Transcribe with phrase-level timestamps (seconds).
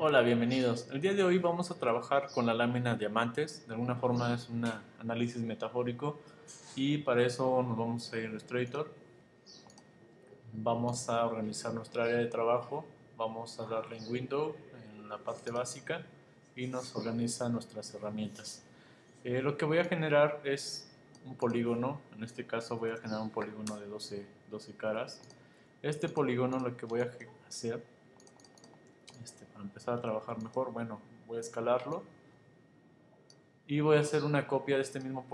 [0.00, 0.86] Hola, bienvenidos.
[0.92, 3.66] El día de hoy vamos a trabajar con la lámina diamantes.
[3.66, 4.64] De alguna forma es un
[5.00, 6.20] análisis metafórico
[6.76, 8.88] y para eso nos vamos a ir a Illustrator.
[10.52, 12.86] Vamos a organizar nuestra área de trabajo.
[13.16, 16.06] Vamos a darle en Window, en la parte básica
[16.54, 18.62] y nos organiza nuestras herramientas.
[19.24, 20.88] Eh, lo que voy a generar es
[21.26, 22.00] un polígono.
[22.16, 25.20] En este caso voy a generar un polígono de 12, 12 caras.
[25.82, 27.10] Este polígono lo que voy a
[27.48, 27.97] hacer
[29.58, 32.04] para empezar a trabajar mejor, bueno, voy a escalarlo
[33.66, 35.26] y voy a hacer una copia de este mismo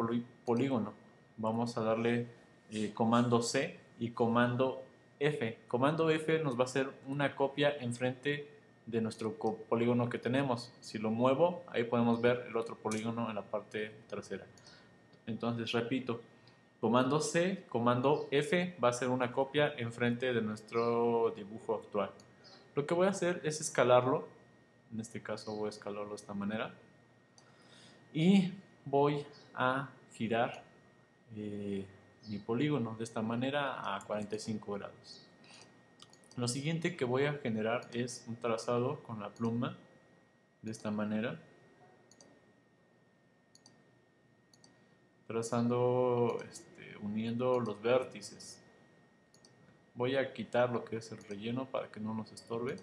[0.46, 0.94] polígono.
[1.36, 2.26] Vamos a darle
[2.70, 4.82] eh, comando C y comando
[5.20, 5.58] F.
[5.68, 8.48] Comando F nos va a hacer una copia enfrente
[8.86, 10.72] de nuestro polígono que tenemos.
[10.80, 14.46] Si lo muevo, ahí podemos ver el otro polígono en la parte trasera.
[15.26, 16.22] Entonces, repito,
[16.80, 22.10] comando C, comando F va a ser una copia enfrente de nuestro dibujo actual.
[22.74, 24.26] Lo que voy a hacer es escalarlo.
[24.92, 26.74] En este caso voy a escalarlo de esta manera.
[28.12, 28.52] Y
[28.84, 30.64] voy a girar
[31.36, 31.86] eh,
[32.28, 35.24] mi polígono de esta manera a 45 grados.
[36.36, 39.76] Lo siguiente que voy a generar es un trazado con la pluma
[40.62, 41.40] de esta manera.
[45.28, 48.63] Trazando, este, uniendo los vértices.
[49.96, 52.76] Voy a quitar lo que es el relleno para que no nos estorbe.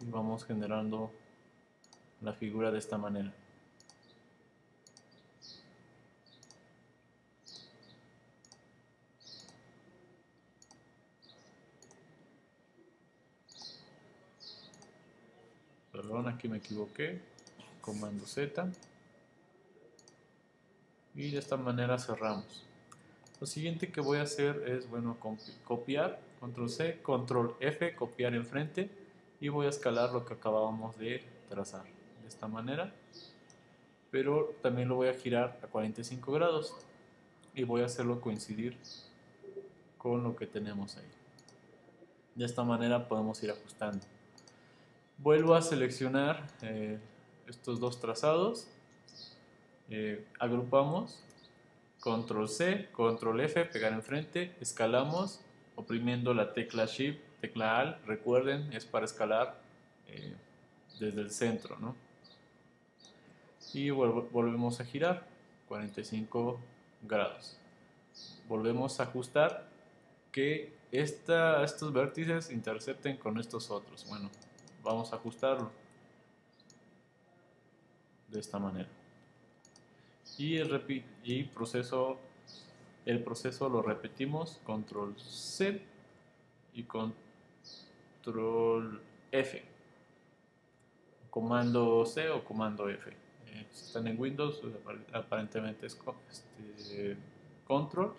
[0.00, 1.12] Y vamos generando
[2.22, 3.30] la figura de esta manera.
[15.92, 17.20] Perdón, aquí me equivoqué.
[17.82, 18.70] Comando Z.
[21.14, 22.69] Y de esta manera cerramos.
[23.40, 25.16] Lo siguiente que voy a hacer es, bueno,
[25.64, 28.90] copiar, control C, control F, copiar enfrente
[29.40, 32.92] y voy a escalar lo que acabábamos de trazar de esta manera.
[34.10, 36.76] Pero también lo voy a girar a 45 grados
[37.54, 38.76] y voy a hacerlo coincidir
[39.96, 41.08] con lo que tenemos ahí.
[42.34, 44.04] De esta manera podemos ir ajustando.
[45.16, 46.98] Vuelvo a seleccionar eh,
[47.46, 48.68] estos dos trazados,
[49.88, 51.24] eh, agrupamos
[52.00, 55.40] control C, control F, pegar enfrente, escalamos
[55.76, 59.60] oprimiendo la tecla Shift, tecla Alt, recuerden, es para escalar
[60.08, 60.34] eh,
[60.98, 61.94] desde el centro, ¿no?
[63.72, 65.26] Y volvemos a girar
[65.68, 66.58] 45
[67.02, 67.56] grados.
[68.48, 69.68] Volvemos a ajustar
[70.32, 74.06] que esta, estos vértices intercepten con estos otros.
[74.08, 74.28] Bueno,
[74.82, 75.70] vamos a ajustarlo
[78.28, 78.88] de esta manera
[80.38, 82.18] y el, y proceso,
[83.04, 85.82] el proceso lo repetimos, control C
[86.74, 87.20] y control
[89.32, 89.62] F.
[91.30, 93.10] Comando C o comando F.
[93.10, 94.60] Eh, si están en Windows,
[95.12, 95.98] aparentemente es
[96.30, 97.16] este,
[97.66, 98.14] control.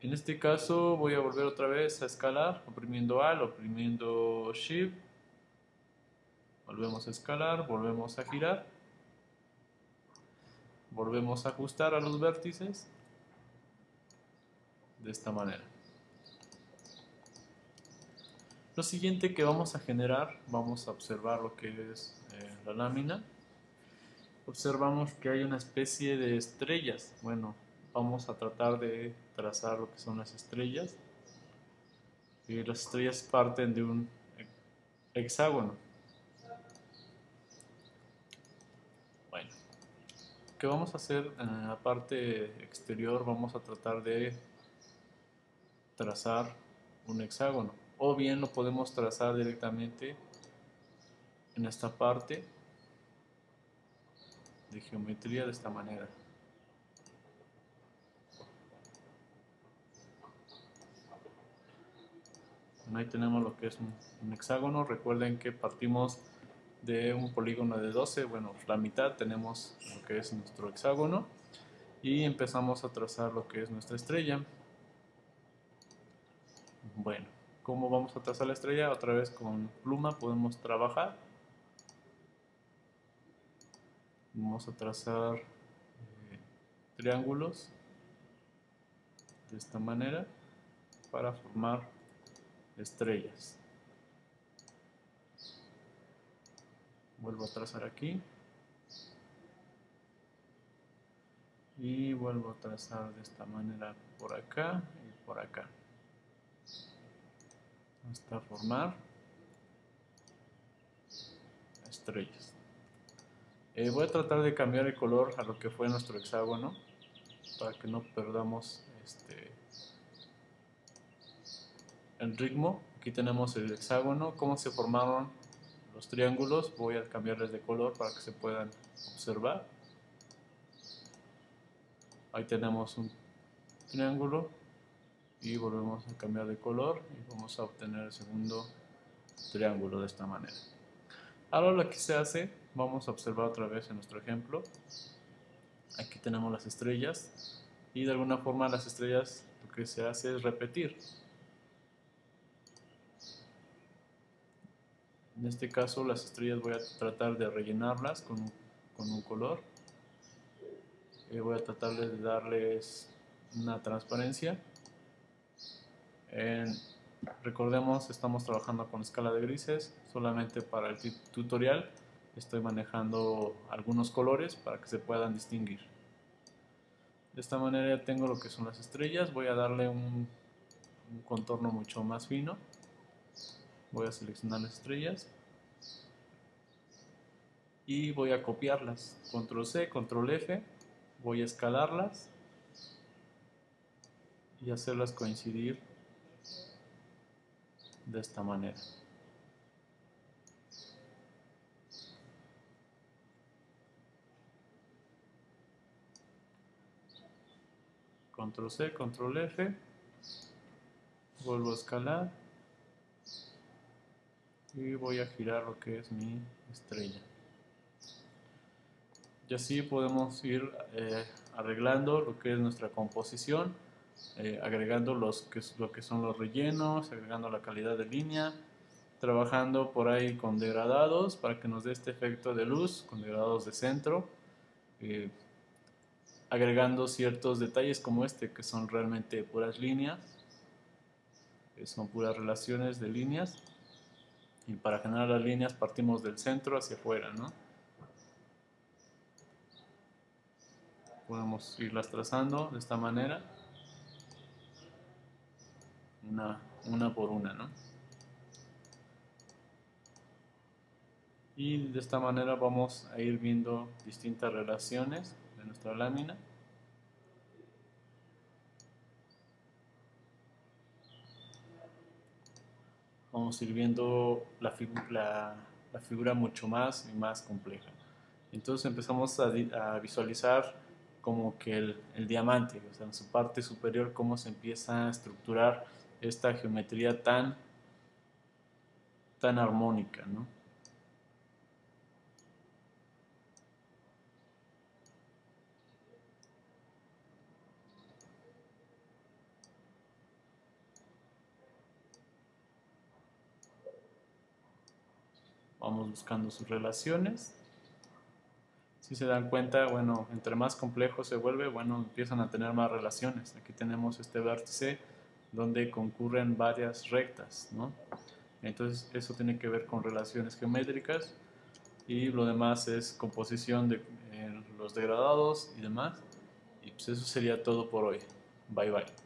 [0.00, 4.94] En este caso voy a volver otra vez a escalar, oprimiendo Alt, oprimiendo Shift.
[6.66, 8.75] Volvemos a escalar, volvemos a girar
[10.90, 12.86] volvemos a ajustar a los vértices
[15.00, 15.62] de esta manera.
[18.76, 23.24] Lo siguiente que vamos a generar, vamos a observar lo que es eh, la lámina.
[24.46, 27.14] Observamos que hay una especie de estrellas.
[27.22, 27.54] Bueno,
[27.94, 30.94] vamos a tratar de trazar lo que son las estrellas.
[32.48, 34.08] Y las estrellas parten de un
[35.14, 35.85] hexágono.
[40.58, 44.32] Que vamos a hacer en la parte exterior vamos a tratar de
[45.96, 46.54] trazar
[47.06, 47.72] un hexágono.
[47.98, 50.16] O bien lo podemos trazar directamente
[51.56, 52.44] en esta parte
[54.70, 56.08] de geometría de esta manera.
[62.94, 63.78] Ahí tenemos lo que es
[64.22, 64.84] un hexágono.
[64.84, 66.18] Recuerden que partimos
[66.86, 71.26] de un polígono de 12, bueno, la mitad tenemos lo que es nuestro hexágono
[72.00, 74.40] y empezamos a trazar lo que es nuestra estrella.
[76.94, 77.26] Bueno,
[77.64, 78.92] ¿cómo vamos a trazar la estrella?
[78.92, 81.16] Otra vez con pluma podemos trabajar.
[84.32, 86.38] Vamos a trazar eh,
[86.96, 87.68] triángulos
[89.50, 90.24] de esta manera
[91.10, 91.80] para formar
[92.76, 93.58] estrellas.
[97.18, 98.20] Vuelvo a trazar aquí
[101.78, 105.68] y vuelvo a trazar de esta manera por acá y por acá
[108.10, 108.94] hasta formar
[111.88, 112.52] estrellas.
[113.74, 116.74] Eh, voy a tratar de cambiar el color a lo que fue nuestro hexágono
[117.58, 119.52] para que no perdamos este,
[122.18, 122.80] el ritmo.
[122.98, 125.30] Aquí tenemos el hexágono, cómo se formaron
[125.96, 126.76] los triángulos.
[126.76, 128.70] Voy a cambiarles de color para que se puedan
[129.14, 129.66] observar.
[132.32, 133.10] Ahí tenemos un
[133.90, 134.50] triángulo
[135.40, 138.68] y volvemos a cambiar de color y vamos a obtener el segundo
[139.52, 140.54] triángulo de esta manera.
[141.50, 144.62] Ahora lo que se hace, vamos a observar otra vez en nuestro ejemplo.
[145.98, 147.62] Aquí tenemos las estrellas
[147.94, 150.98] y de alguna forma las estrellas lo que se hace es repetir.
[155.38, 158.40] En este caso las estrellas voy a tratar de rellenarlas con,
[158.98, 159.60] un color.
[161.30, 163.10] Y voy a tratar de darles
[163.54, 164.58] una transparencia.
[166.30, 166.74] En,
[167.42, 169.94] recordemos, estamos trabajando con escala de grises.
[170.10, 170.96] Solamente para el
[171.32, 171.90] tutorial
[172.36, 175.80] estoy manejando algunos colores para que se puedan distinguir.
[177.34, 179.34] De esta manera ya tengo lo que son las estrellas.
[179.34, 180.26] Voy a darle un
[181.26, 182.56] contorno mucho más fino.
[183.96, 185.26] Voy a seleccionar las estrellas.
[187.86, 189.16] Y voy a copiarlas.
[189.32, 190.62] Control C, Control F,
[191.24, 192.28] voy a escalarlas.
[194.60, 195.78] Y hacerlas coincidir
[198.04, 198.76] de esta manera.
[208.30, 209.74] Control C, Control F,
[211.46, 212.45] vuelvo a escalar
[214.76, 216.38] y voy a girar lo que es mi
[216.70, 217.18] estrella.
[219.48, 221.24] Y así podemos ir eh,
[221.56, 223.72] arreglando lo que es nuestra composición,
[224.36, 228.52] eh, agregando los que, lo que son los rellenos, agregando la calidad de línea,
[229.20, 233.64] trabajando por ahí con degradados para que nos dé este efecto de luz, con degradados
[233.64, 234.28] de centro,
[235.00, 235.30] eh,
[236.50, 240.18] agregando ciertos detalles como este que son realmente puras líneas,
[241.84, 243.62] son puras relaciones de líneas
[244.66, 247.52] y para generar las líneas partimos del centro hacia afuera, ¿no?
[251.28, 253.42] Podemos irlas trazando de esta manera,
[256.28, 257.68] una, una por una, ¿no?
[261.56, 266.36] Y de esta manera vamos a ir viendo distintas relaciones de nuestra lámina.
[273.32, 274.74] Vamos a viendo la,
[275.92, 277.90] la, figura mucho más y más compleja.
[278.52, 279.50] Entonces empezamos a,
[280.00, 280.74] visualizar
[281.20, 285.10] como que el, el, diamante, o sea, en su parte superior, cómo se empieza a
[285.10, 285.84] estructurar
[286.20, 287.56] esta geometría tan,
[289.40, 290.46] tan armónica, ¿no?
[305.86, 307.52] Vamos buscando sus relaciones.
[309.00, 312.90] Si se dan cuenta, bueno, entre más complejo se vuelve, bueno, empiezan a tener más
[312.90, 313.54] relaciones.
[313.56, 314.98] Aquí tenemos este vértice
[315.52, 317.92] donde concurren varias rectas, ¿no?
[318.62, 321.32] Entonces eso tiene que ver con relaciones geométricas
[322.08, 324.02] y lo demás es composición de
[324.76, 326.18] los degradados y demás.
[326.82, 328.18] Y pues eso sería todo por hoy.
[328.68, 329.25] Bye bye.